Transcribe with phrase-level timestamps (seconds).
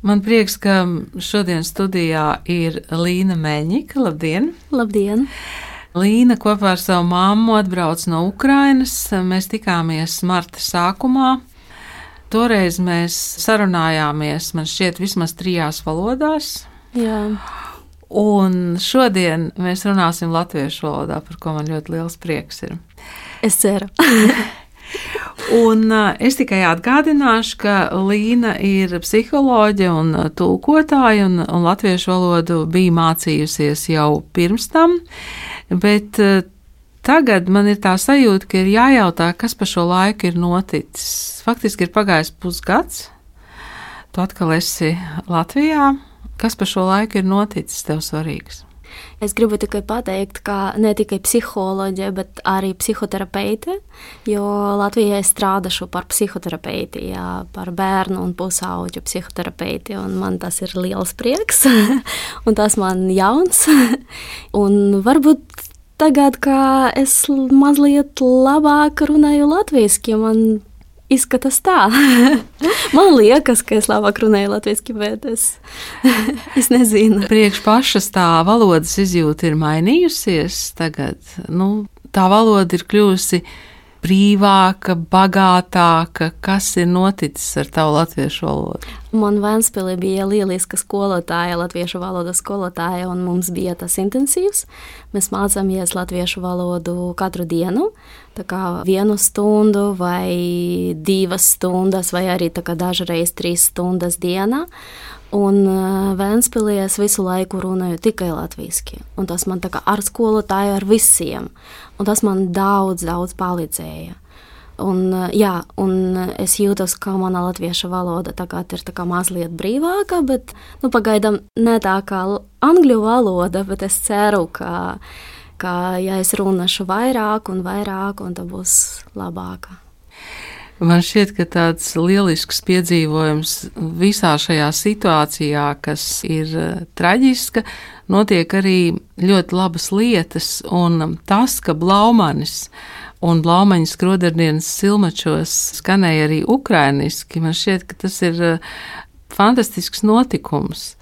[0.00, 0.86] Man prieks, ka
[1.20, 3.98] šodien studijā ir Līna Meļņika.
[4.00, 4.46] Labdien!
[4.72, 5.26] Labdien!
[5.92, 8.94] Līna kopā ar savu māmu atbrauc no Ukrainas.
[9.12, 11.34] Mēs tikāmies marta sākumā.
[12.32, 16.62] Toreiz mēs sarunājāmies, man šķiet, vismaz trijās valodās.
[16.96, 17.20] Jā.
[18.08, 22.78] Un šodien mēs runāsim latviešu valodā, par ko man ļoti liels prieks ir.
[23.44, 23.92] Es ceru.
[25.54, 25.90] Un
[26.22, 27.74] es tikai atgādināšu, ka
[28.06, 34.98] Līna ir psiholoģe un tulkotāja, un, un latviešu valodu bija mācījusies jau pirms tam,
[35.70, 36.20] bet
[37.06, 41.40] tagad man ir tā sajūta, ka ir jājautā, kas pa šo laiku ir noticis.
[41.46, 43.08] Faktiski ir pagājis pusgads,
[44.14, 44.94] tu atkal esi
[45.30, 45.94] Latvijā.
[46.40, 48.64] Kas pa šo laiku ir noticis tev svarīgs?
[49.20, 53.78] Es gribu tikai pateikt, ka ne tikai psiholoģija, bet arī psihoterapeite,
[54.30, 54.44] jo
[54.80, 60.76] Latvijā es strādāšu par psihoterapeiti, jā, par bērnu un pusauģu psihoterapeiti, un man tas ir
[60.78, 61.66] liels prieks,
[62.46, 63.66] un tas man jauns,
[64.62, 65.68] un varbūt
[66.00, 70.44] tagad, kā es mazliet labāk runāju latviešu, man
[71.10, 71.88] izskatās tā.
[72.96, 75.46] Man liekas, ka es labāk runāju latviešu, bet es,
[76.58, 77.24] es nezinu.
[77.30, 81.18] Priekš pašas tā valodas izjūta ir mainījusies tagad.
[81.48, 83.42] Nu, tā valoda ir kļuvusi
[84.04, 86.30] brīvāka, bagātāka.
[86.44, 88.94] Kas ir noticis ar tavu latviešu valodu?
[89.12, 94.64] Man Vēnspēlī bija lieliska skolotāja, latviešu valodas skolotāja, un mums bija tas intensīvs.
[95.14, 97.90] Mēs mācāmies latviešu valodu katru dienu,
[98.38, 104.66] tā kā vienu stundu vai divas stundas, vai arī dažreiz trīs stundas dienā.
[105.36, 105.62] Un
[106.18, 108.98] Vēnspēlī es visu laiku runāju tikai latviešu.
[109.30, 111.50] Tas man kā ar skolotāju, ar visiem.
[111.98, 114.16] Un tas man daudz, daudz palīdzēja.
[114.80, 120.88] Un, jā, un es jūtos, ka mana latviešu valoda tagad ir mazliet brīvāka, bet nu,
[120.88, 122.22] pagaidām ne tā kā
[122.64, 124.96] angļu valoda, bet es ceru, ka,
[125.60, 129.76] ka ja es runāšu vairāk un vairāk, un tā būs labāka.
[130.80, 133.50] Man šķiet, ka tāds lielisks piedzīvojums
[134.00, 136.54] visā šajā situācijā, kas ir
[136.96, 137.62] traģiska,
[138.08, 138.78] notiek arī
[139.20, 142.70] ļoti labas lietas, un tas, ka Blaumanis
[143.20, 145.52] un Blaumaņas skrodardienas silmačos
[145.82, 148.40] skanēja arī ukrainiski, man šķiet, ka tas ir
[149.34, 150.94] fantastisks notikums.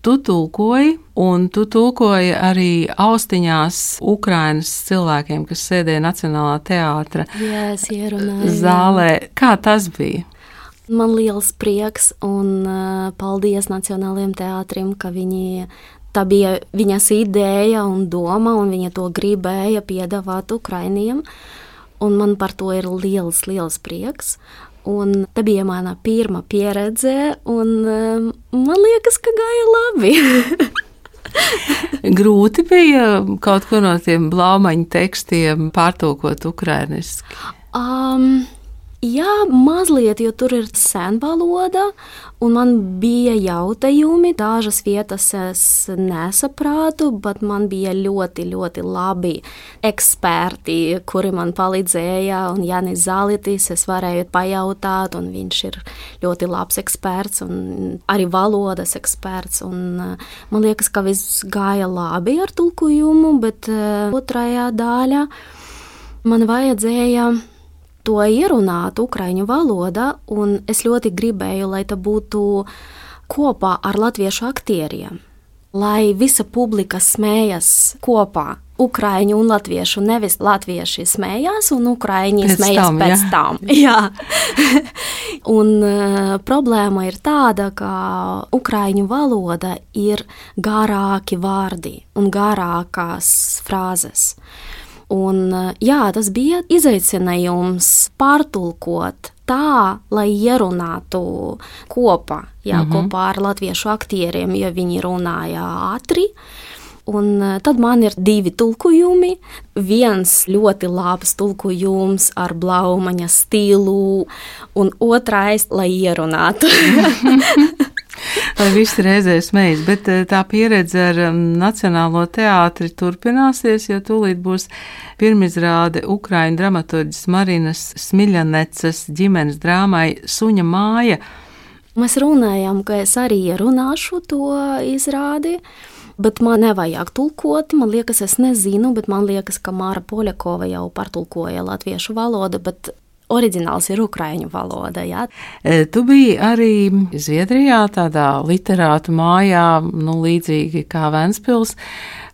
[0.00, 8.52] Tu tulkoji, un tu tulkoji arī austiņās Ukrainas cilvēkiem, kas sēdēja Nacionālā teātra jā, ierunāju,
[8.62, 9.10] zālē.
[9.36, 10.26] Kā tas bija?
[10.90, 15.68] Man liels prieks un uh, paldies Nacionālajiem teātrim, ka viņi
[16.10, 21.22] Tā bija viņas ideja un doma, un viņa to gribēja piedāvāt Ukraiņiem.
[22.00, 24.38] Man par to ir liels, liels prieks.
[24.88, 30.14] Un tā bija mana pirmā pieredze, un um, man liekas, ka gāja labi.
[32.18, 33.04] Grūti bija
[33.44, 37.36] kaut ko no tiem blaumaņu tekstiem pārtulkot ukrainiski.
[37.76, 38.46] Um,
[39.00, 41.86] Jā, mazliet, jo tur ir sena valoda,
[42.44, 44.34] un man bija jautājumi.
[44.36, 45.62] Dažas vietas es
[45.96, 49.30] nesaprātu, bet man bija ļoti, ļoti labi
[49.88, 50.74] eksperti,
[51.08, 52.42] kuri man palīdzēja.
[52.52, 55.78] Un Janis Zalitis, es varēju pajautāt, un viņš ir
[56.20, 57.54] ļoti labs eksperts un
[58.04, 59.62] arī valodas eksperts.
[59.64, 59.96] Un,
[60.50, 65.24] man liekas, ka viss gāja labi ar tulkojumu, bet uh, otrajā daļā
[66.28, 67.30] man vajadzēja
[68.10, 72.64] to ierunāt ukraiņu valodā, un es ļoti gribēju, lai tā būtu
[73.30, 75.20] kopā ar latviešu aktieriem.
[75.70, 80.02] Lai visa publika smējas kopā, ukrāņu un latviešu.
[80.02, 83.28] Nevis latvieši smējās, un ukrāņi smējās tam, pēc jā.
[83.30, 83.60] tam.
[83.84, 83.98] Jā.
[85.58, 87.92] un uh, problēma ir tāda, ka
[88.56, 90.24] ukrāņu valoda ir
[90.58, 93.30] garāki vārdi un garākās
[93.62, 94.32] frāzes.
[95.10, 101.58] Un, eh, jā, tas bija izaicinājums pārtulkot tā, lai ierunātu
[101.90, 102.92] kopā, jā, mm -hmm.
[103.10, 105.64] kopā ar latviešu aktieriem, jo viņi runāja
[105.96, 106.30] ātri.
[107.06, 109.38] Un eh, tad man ir divi tulkojumi.
[109.74, 114.26] Viens ļoti labs tulkojums ar blaumaņa stilu,
[114.74, 116.66] un otrais, lai ierunātu.
[118.60, 119.82] lai visi reizē smējas.
[119.86, 124.66] Bet eh, tā pieredze ar um, Nacionālo teātri turpināsies, jo tūlīt būs
[125.20, 131.20] pirmizrāde Ukraiņu dramaturģis Marinas Smiļanecas ģimenes drāmai Suņa māja.
[132.00, 134.52] Mēs runājām, ka es arī runāšu to
[134.84, 135.56] izrādi.
[136.20, 137.72] Bet man nevajag tulkot.
[137.72, 142.60] Man liekas, es nezinu, bet man liekas, ka Māra Poļakova jau pārtulkoja latviešu valodu.
[142.60, 142.92] Bet
[143.30, 145.04] oriģināls ir ukraiņu valoda.
[145.06, 145.26] Jā.
[145.62, 146.72] E, tu biji arī
[147.14, 151.76] Zviedrijā, tādā literātu mājā, nu, līdzīgi kā Ventspils.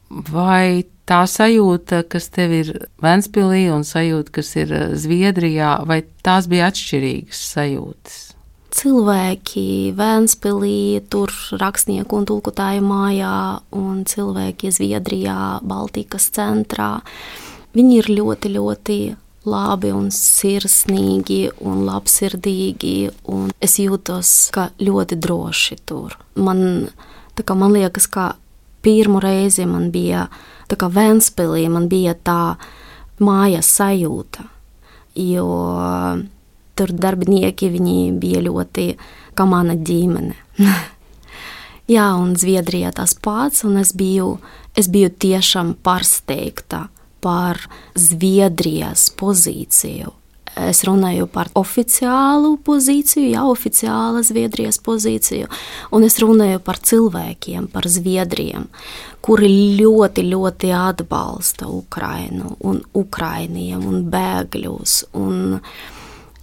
[0.08, 2.70] Vai tā sajūta, kas tev ir
[3.02, 8.22] Ventspilī un sajūta, kas ir Zviedrijā, vai tās bija atšķirīgas sajūtas?
[8.76, 13.36] Cilvēki Vēnspilī, tur rakstnieku un tulkotāju mājā,
[13.72, 16.98] un cilvēki Zviedrijā, Baltikas centrā.
[17.76, 18.98] Viņi ir ļoti, ļoti
[19.46, 22.96] labi un sirsnīgi un labsirdīgi,
[23.32, 24.32] un es jūtos
[24.82, 26.16] ļoti droši tur.
[26.34, 26.88] Man,
[27.54, 28.34] man liekas, ka
[28.84, 30.26] pirmo reizi man bija
[30.70, 32.56] tā kā Vēnspilī, man bija tā
[33.22, 34.44] mājas sajūta,
[35.16, 35.46] jo
[36.76, 37.70] tur darbinieki
[38.20, 38.90] bija ļoti
[39.36, 40.36] kā mana ģimene.
[41.94, 44.36] Jā, un Zviedrijā tas pats, un es biju,
[44.74, 46.88] es biju tiešām pārsteigta
[47.24, 47.60] par
[47.94, 50.12] Zviedrijas pozīciju.
[50.56, 55.50] Es runāju par oficiālu pozīciju, jā, oficiāla Zviedrijas pozīciju,
[55.92, 58.64] un es runāju par cilvēkiem, par Zviedriem,
[59.20, 64.94] kuri ļoti, ļoti atbalsta Ukrainu un Ukrainiem un bēgļus.
[65.20, 65.58] Un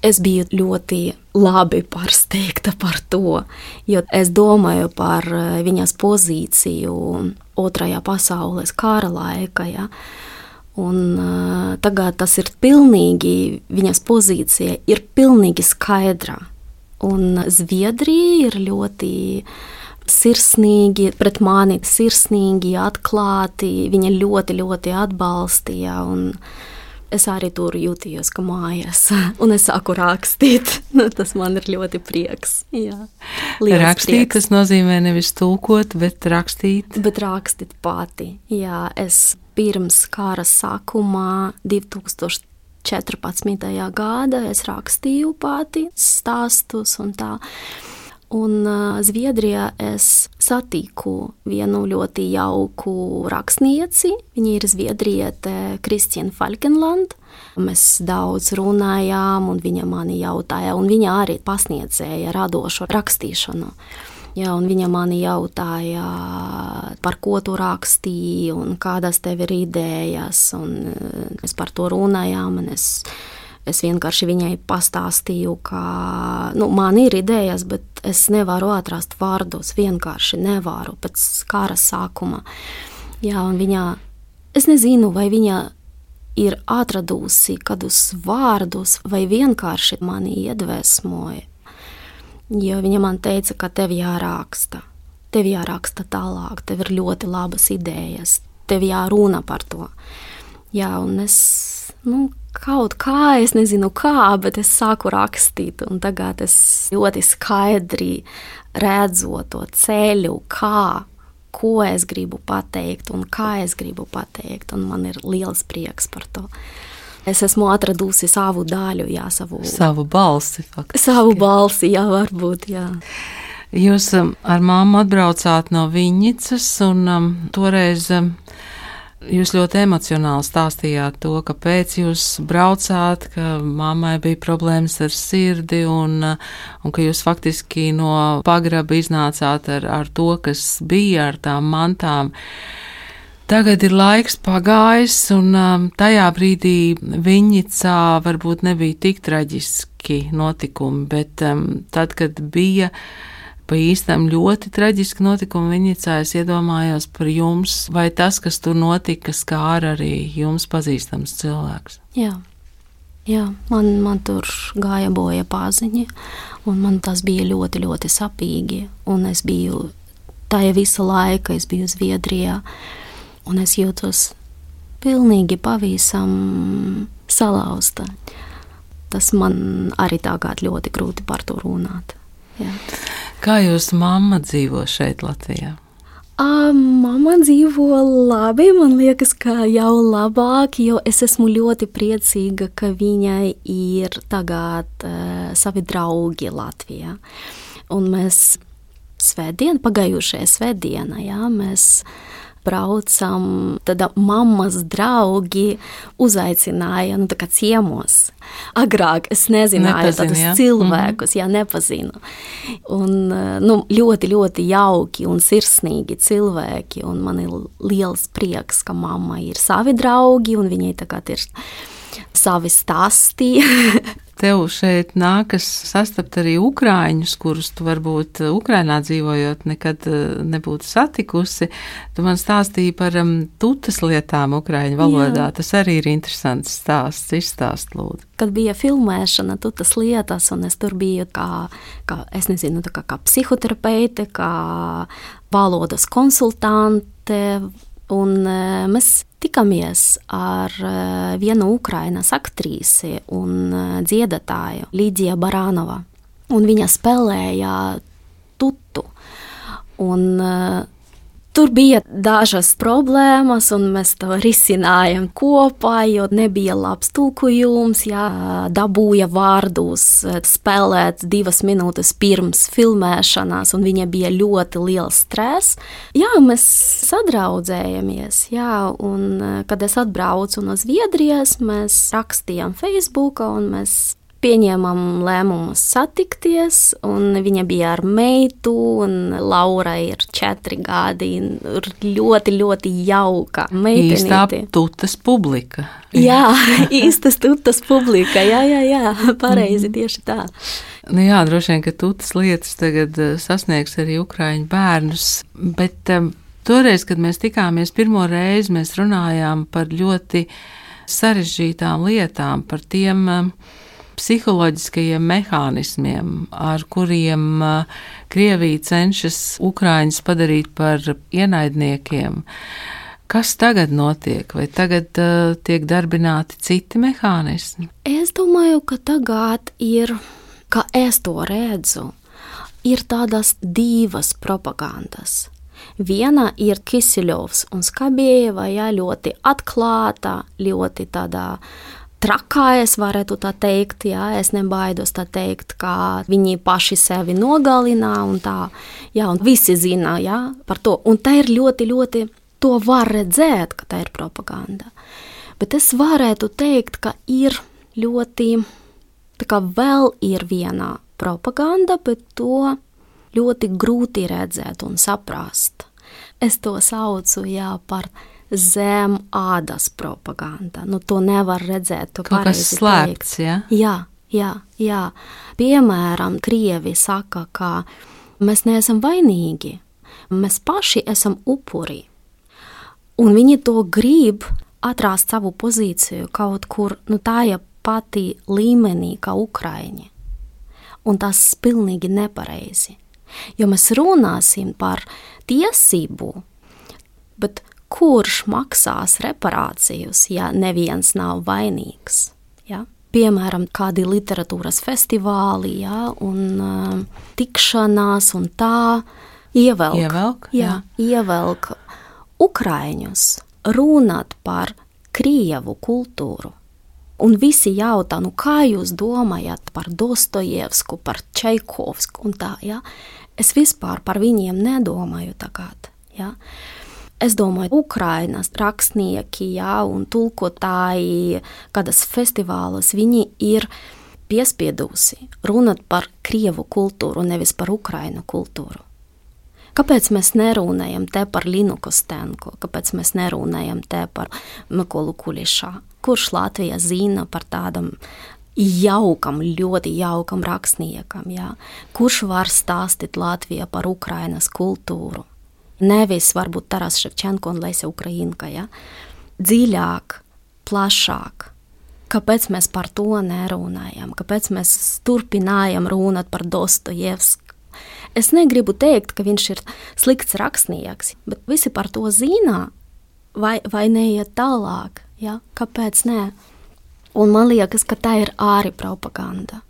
[0.06, 1.00] es biju ļoti
[1.34, 3.42] labi pārsteigta par to,
[3.90, 5.26] jo es domāju par
[5.66, 7.00] viņas pozīciju
[7.58, 9.66] Otrajā pasaules kara laikā.
[9.69, 9.88] Ja.
[10.81, 16.40] Un, uh, tagad tas ir pilnīgi, viņas pozīcija ir pilnīgi skaidra.
[17.04, 19.14] Un Zviedrija ir ļoti
[20.10, 23.90] sirsnīgi, pret mani sirsnīgi, atklāti.
[23.94, 25.98] Viņa ļoti, ļoti atbalstīja.
[27.14, 29.04] Es arī tur jutījos, ka mājās,
[29.44, 30.80] un es sāku rakstīt.
[30.98, 32.64] Nu, tas man ir ļoti prieks.
[32.72, 34.34] Rakstīt, prieks.
[34.36, 37.00] tas nozīmē nevis tulkot, bet rakstīt.
[37.02, 38.36] Bet rakstīt pati.
[38.54, 43.58] Jā, es pirms kara sākumā, 2014.
[43.96, 47.38] gadā, es rakstīju pati stāstus un tā.
[48.34, 48.66] Un
[49.06, 52.94] Zviedrijā es satiku vienu ļoti jauku
[53.30, 54.10] rakstnieci.
[54.34, 55.54] Viņa ir zviedriete
[55.86, 57.14] Kristiāna Falkenlanda.
[57.62, 63.70] Mēs daudz runājām, un viņa mani jautāja, un viņa arī pasniedzēja radošu rakstīšanu.
[64.33, 66.03] Ja, viņa man jautāja,
[67.06, 70.47] par ko tu rakstīji, un kādas tev ir idejas.
[70.57, 72.57] Eh, mēs par to runājām.
[72.74, 73.03] Es,
[73.69, 75.83] es vienkārši viņai pastāstīju, ka
[76.57, 79.75] nu, man ir idejas, bet es nevaru atrast vārdus.
[79.77, 82.41] Vienkārši nevaru pēc kara sākuma.
[83.21, 83.85] Jā, viņa,
[84.57, 85.62] es nezinu, vai viņa
[86.41, 91.53] ir atradusi kādus vārdus, vai vienkārši mani iedvesmoja
[92.54, 94.84] Jo viņa man teica, ka tev jāraksta,
[95.34, 99.88] tev jāraksta tālāk, tev ir ļoti labas idejas, tev jārunā par to.
[100.74, 101.38] Jā, un es
[102.06, 106.56] nu, kaut kā, es nezinu kā, bet es sāku rakstīt, un tagad es
[106.94, 108.14] ļoti skaidri
[108.78, 111.06] redzu to ceļu, kā,
[111.54, 116.26] ko es gribu pateikt un kā es gribu pateikt, un man ir liels prieks par
[116.34, 116.48] to.
[117.25, 120.66] Es esmu atradusi savu daļu, jā, savu, savu balsi.
[120.68, 121.06] Faktiski.
[121.06, 122.68] Savu balsi, jā, varbūt.
[122.74, 122.90] Jā.
[123.74, 128.34] Jūs um, ar māmu atbraucāt no Viņicas, un um, toreiz um,
[129.24, 136.19] jūs ļoti emocionāli stāstījāt to, kāpēc jūs braucāt, ka mammai bija problēmas ar sirdi, un,
[136.36, 136.54] uh,
[136.84, 142.36] un ka jūs faktiski no pagraba iznācāt ar, ar to, kas bija ar tām mantām.
[142.36, 142.81] Uh,
[143.54, 151.44] Tagad ir laiks pagājis, un um, tajā brīdī Viņicā varbūt nebija tik traģiski notikumi, bet
[151.45, 151.60] um,
[151.94, 152.90] tad, kad bija
[153.69, 159.36] pa īstam ļoti traģiski notikumi Viņicā, es iedomājos par jums, vai tas, kas tur notika,
[159.38, 162.00] skāra arī jums pazīstams cilvēks.
[162.18, 162.40] Jā.
[163.30, 166.07] Jā, man, man tur gāja boja pāziņi,
[166.66, 168.81] un man tas bija ļoti, ļoti sapīgi.
[169.14, 169.92] Un es biju
[170.50, 172.57] tajā visa laika, es biju Zviedrijā.
[172.64, 173.00] Uh,
[173.50, 174.31] un es jūtos
[175.04, 178.07] pilnīgi pavisam salauzta.
[179.14, 182.16] Tas man arī tagad ļoti grūti par to runāt.
[182.62, 182.71] Jā.
[183.44, 185.76] Kā jūsu mamma dzīvo šeit, Latvijā?
[186.73, 193.54] Mama dzīvo labi, man liekas, ka jau labāk, jo es esmu ļoti priecīga, ka viņai
[193.69, 197.16] ir tagad uh, savi draugi Latvijā.
[197.94, 198.57] Un mēs
[199.21, 202.04] svētdien, pagājušajā svētdienā, jā, mēs
[202.66, 205.78] braucam, tad mammas draugi
[206.22, 208.32] uzaicināja nu, ciemos.
[208.76, 210.54] Agrāk es nezināju Nepazin, tādus ja?
[210.58, 211.40] cilvēkus, mm -hmm.
[211.40, 212.12] ja nepazinu.
[212.90, 213.28] Un,
[213.64, 217.04] nu, ļoti, ļoti jauki un sirsnīgi cilvēki.
[217.04, 221.40] Un man ir liels prieks, ka mamma ir savi draugi un viņai tagad ir
[222.37, 223.56] savi stāsti.
[224.44, 231.69] Tev šeit nākas sastapt arī ukrāņus, kurus tu varbūt Ukrainā dzīvojot nekad eh, nebūtu satikusi.
[232.18, 235.47] Tu man stāstīji par um, tutas lietām ukrāņu valodā.
[235.47, 235.56] Jā.
[235.61, 237.31] Tas arī ir interesants stāsts.
[237.37, 238.25] Izstāst, lūdzu.
[238.42, 241.68] Kad bija filmēšana, tutas lietas, un es tur biju kā,
[242.09, 244.54] kā es nezinu, kā, kā psihoterapeite, kā
[245.54, 247.44] valodas konsultante,
[248.11, 256.00] un uh, mēs tikamies ar eh, vienu Ukrainas aktrīsi un eh, dziedātāju Līdiju Baranova.
[256.54, 257.76] Un viņa spēlēja
[258.62, 259.04] tutu.
[260.04, 260.83] Un, uh,
[261.54, 268.02] Tur bija dažas problēmas, un mēs to risinājām kopā, jo nebija labs tulkojums.
[268.10, 268.24] Jā,
[268.74, 270.06] dabūja vārdus
[270.50, 275.78] spēlēt divas minūtes pirms filmēšanās, un viņa bija ļoti liels stress.
[276.18, 276.66] Jā, mēs
[277.12, 285.73] sadraudzējamies, jā, un kad es atbraucu no Zviedrijas, mēs rakstījām Facebook, un mēs pieņēmām lēmumu
[285.78, 288.73] satikties, un viņa bija ar meitu,
[289.06, 294.19] un Laura ir četri gadi, ir ļoti, ļoti jauka meitenīte.
[294.19, 295.88] Īstā tutas publika.
[296.14, 296.52] Jā,
[297.04, 299.95] īstas tutas publika, jā, jā, jā, pareizi, mhm.
[299.97, 300.42] tieši tā.
[301.12, 305.28] Nu jā, droši vien, ka tutas lietas tagad eh, sasniegs arī ukraiņu bērnus,
[305.80, 306.31] bet um,
[306.68, 310.45] toreiz, kad mēs tikāmies pirmo reizi, mēs runājām par ļoti
[311.12, 313.50] sarežģītām lietām, par tiem um,
[314.18, 318.02] psiholoģiskajiem mehānismiem, ar kuriem uh,
[318.34, 321.04] Krievija cenšas Ukraiņus padarīt par
[321.34, 322.44] ienaidniekiem.
[323.34, 327.90] Kas tagad notiek, vai tagad uh, tiek darbināti citi mehānismi?
[328.06, 330.14] Es domāju, ka tagad ir,
[330.70, 332.12] kā es to redzu,
[332.84, 335.48] ir tādas divas propagandas.
[335.98, 341.48] Viena ir Kisiļovs un Skabieva, ja ļoti atklāta, ļoti tādā
[342.23, 348.15] trakā, es varētu tā teikt, jā, es nebaidos tā teikt, ka viņi paši sevi nogalina
[348.27, 348.69] un tā,
[349.15, 352.23] jā, un visi zina, jā, par to, un tā ir ļoti, ļoti,
[352.63, 354.92] to var redzēt, ka tā ir propaganda.
[355.59, 357.59] Bet es varētu teikt, ka ir
[357.99, 358.49] ļoti,
[359.39, 362.75] tā kā vēl ir viena propaganda, bet to
[363.35, 365.87] ļoti grūti redzēt un saprast.
[366.44, 368.09] Es to saucu, jā, par
[368.54, 370.83] zem ādas propaganda.
[370.86, 372.14] Nu, to nevar redzēt.
[372.18, 373.60] To Kaut kas slēpts, ja?
[373.74, 373.95] Jā,
[374.33, 375.04] jā, jā.
[375.60, 377.72] Piemēram, Krievi saka, ka
[378.44, 379.78] mēs neesam vainīgi,
[380.33, 382.04] mēs paši esam upuri.
[383.22, 384.45] Un viņi to grib
[384.83, 390.10] atrast savu pozīciju kaut kur nu, tādā pati līmenī kā Ukraiņi.
[391.04, 392.95] Un tas ir pilnīgi nepareizi.
[393.57, 395.02] Jo mēs runāsim par
[395.50, 396.30] tiesību,
[397.42, 402.31] bet kurš maksās reparācijas, ja neviens nav vainīgs.
[402.69, 402.83] Ja?
[403.14, 409.04] Piemēram, kādi literatūras festivāli, ja, un uh, tikšanās, un tā
[409.54, 411.19] ievelk, ievelk, jā, jā.
[411.19, 411.76] ievelk
[412.42, 413.28] Ukraiņus
[413.78, 414.73] runāt par
[415.14, 416.50] Krievu kultūru.
[417.23, 422.81] Un visi jautā, nu kā jūs domājat par Dostojevsku, par Čaikovsku un tā, ja?
[423.38, 426.33] Es vispār par viņiem nedomāju tagad, ja?
[427.23, 431.39] Es domāju, Ukrainas rakstnieki jā, un tulkotāji,
[431.71, 433.69] kādas festivālas viņi ir
[434.27, 438.83] piespiedusi runāt par krievu kultūru, nevis par ukrainu kultūru.
[439.73, 444.30] Kāpēc mēs nerunājam te par Linu Kostenko, kāpēc mēs nerunājam te par
[444.69, 445.71] Mikolu Kulišā?
[446.03, 447.94] Kurš Latvijā zina par tādam
[448.59, 451.53] jaukam, ļoti jaukam rakstniekam, jā?
[451.95, 455.23] kurš var stāstīt Latvijā par Ukrainas kultūru?
[455.83, 458.68] Nevis varbūt Taras Ševčenko un Lēsa Ukrainka, ja?
[459.44, 460.19] dziļāk,
[460.69, 461.49] plašāk.
[462.13, 464.11] Kāpēc mēs par to nerunājam?
[464.13, 464.73] Kāpēc mēs
[465.07, 467.42] turpinājam runāt par Dostojevsku?
[468.13, 469.61] Es negribu teikt, ka viņš ir
[469.97, 472.68] slikts rakstnieks, bet visi par to zina,
[473.33, 475.02] vai, vai neiet tālāk.
[475.18, 475.40] Ja?
[475.57, 476.28] Kāpēc nē?
[477.18, 479.63] Un man liekas, ka tā ir ārī propaganda.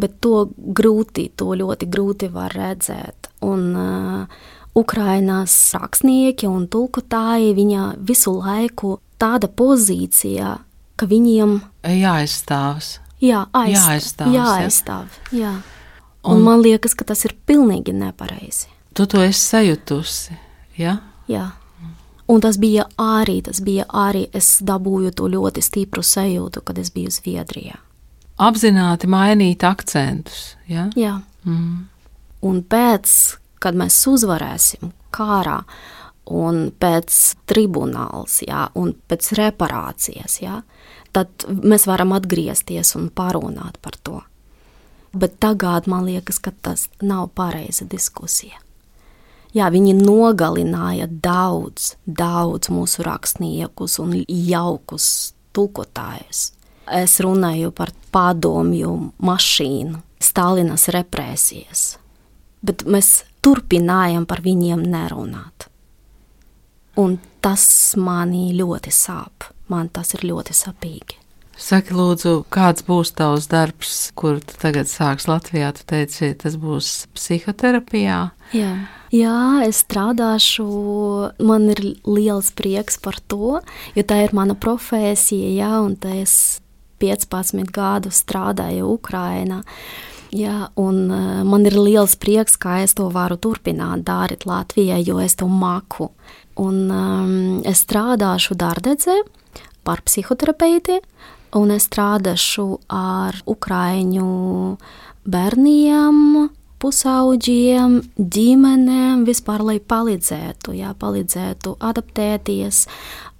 [0.00, 3.28] Bet to grūti, to ļoti grūti var redzēt.
[3.44, 10.56] Un, uh, Ukrainas rakstnieki un tulkotāji viņa visu laiku tāda pozīcijā,
[10.96, 12.96] ka viņiem jāaizstāvas.
[13.22, 14.32] Jā, aizstāv, jāaizstāv.
[14.34, 15.52] jāaizstāv jā.
[16.22, 18.70] Un, un man liekas, ka tas ir pilnīgi nepareizi.
[18.94, 20.36] Tu to esi sajutusi,
[20.78, 20.96] ja?
[21.30, 21.50] Jā.
[22.30, 26.92] Un tas bija arī, tas bija arī, es dabūju to ļoti stipru sajūtu, kad es
[26.94, 27.78] biju Zviedrijā.
[28.42, 30.88] Apzināti mainīt akcentus, ja?
[30.96, 31.18] Jā.
[31.44, 31.88] Mm.
[32.42, 33.12] Un pēc
[33.62, 35.60] kad mēs uzvarēsim kārā,
[36.32, 37.18] un pēc
[37.50, 40.60] tribunāls, jā, un pēc reparācijas, jā,
[41.12, 44.20] tad mēs varam atgriezties un parunāt par to.
[45.12, 48.56] Bet tagad man liekas, ka tas nav pareiza diskusija.
[49.52, 56.54] Jā, viņi nogalināja daudz, daudz mūsu rakstniekus un jaukus tulkotājus.
[56.88, 61.96] Es runāju par padomju mašīnu, Stalinas represijas,
[62.62, 65.68] bet mēs turpinājām par viņiem nerunāt.
[67.00, 67.64] Un tas
[67.96, 69.50] manī ļoti sāp.
[69.72, 71.18] Man tas ir ļoti sapīgi.
[71.62, 75.68] Saki, lūdzu, kāds būs tavs darbs, kur tu tagad sāks Latvijā?
[75.76, 78.18] Tu teici, tas būs psihoterapijā.
[78.56, 78.72] Jā.
[79.12, 80.64] Jā, es strādāšu.
[81.44, 83.60] Man ir liels prieks par to,
[83.94, 86.62] jo tā ir mana profesija, jā, un es
[87.04, 89.60] 15 gadu strādāju Ukrajinā.
[90.32, 95.18] Jā, un uh, man ir liels prieks, ka es to varu turpināt darīt Latvijā, jo
[95.20, 96.08] es to maku.
[96.56, 97.34] Un um,
[97.68, 99.18] es strādāšu Dārdedzē
[99.84, 101.02] par psihoterapeiti,
[101.60, 104.30] un es strādāšu ar ukraiņu
[105.28, 106.48] bērniem,
[106.82, 112.86] pusauģiem, ģimenēm, vispār, lai palīdzētu, jā, palīdzētu adaptēties,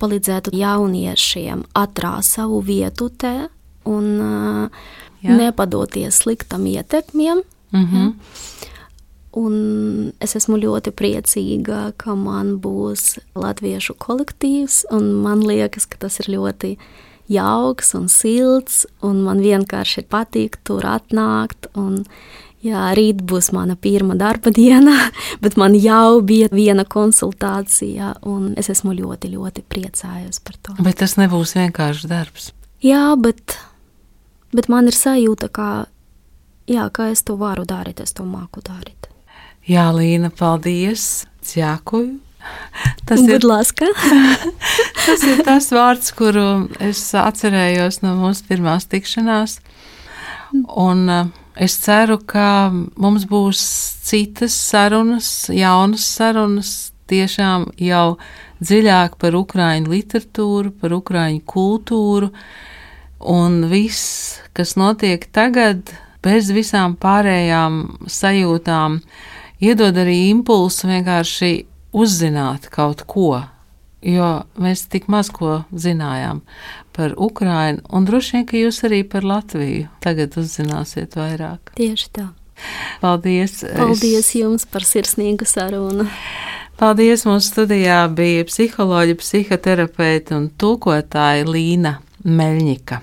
[0.03, 3.35] palīdzētu jauniešiem atrast savu vietu te
[3.89, 4.85] un uh,
[5.23, 5.37] jā.
[5.37, 7.43] nepadoties sliktam ietekmiem.
[7.73, 8.13] Mm -hmm.
[9.33, 16.21] Un es esmu ļoti priecīga, ka man būs latviešu kolektīvs, un man liekas, ka tas
[16.21, 16.77] ir ļoti
[17.33, 21.71] jauks un silts, un man vienkārši patīk tur atnākt.
[21.73, 22.05] Un,
[22.63, 24.95] jā, rīt būs mana pirmā darba diena,
[25.41, 30.77] bet man jau bija viena konsultācija, un es esmu ļoti, ļoti priecājos par to.
[30.83, 32.53] Bet tas nebūs vienkārši darbs.
[32.83, 33.57] Jā, bet,
[34.55, 35.69] bet man ir sajūta, ka,
[36.71, 39.09] jā, ka es to varu darīt, es to māku darīt.
[39.69, 41.25] Jā, Līna, paldies!
[41.47, 42.19] Ďakuju!
[43.07, 43.43] Tas ir,
[45.07, 49.61] tas ir tas vārds, kuru es atcerējos no mūsu pirmās tikšanās.
[50.83, 51.31] Un eh,
[51.67, 53.63] es ceru, ka mums būs
[54.07, 56.73] citas sarunas, jaunas sarunas,
[57.11, 58.17] tiešām jau
[58.63, 62.31] dziļāk par ukrāņu literatūru, par ukrāņu kultūru
[63.29, 69.01] un viss, kas notiek tagad, bez visām pārējām sajūtām
[69.63, 71.53] iedod arī impulsu vienkārši
[71.93, 73.43] uzzināt kaut ko,
[74.03, 76.43] jo mēs tik maz ko zinājām
[76.97, 81.75] par Ukrajinu, un droši vien, ka jūs arī par Latviju tagad uzzināsiet vairāk.
[81.79, 82.29] Tieši tā.
[83.03, 83.63] Paldies!
[83.75, 84.35] Paldies es...
[84.39, 86.07] jums par sirsnīgu sarunu!
[86.79, 87.25] Paldies!
[87.29, 93.01] Mūsu studijā bija psiholoģija, psihoterapeita un tulkotāja Līna Meļņika.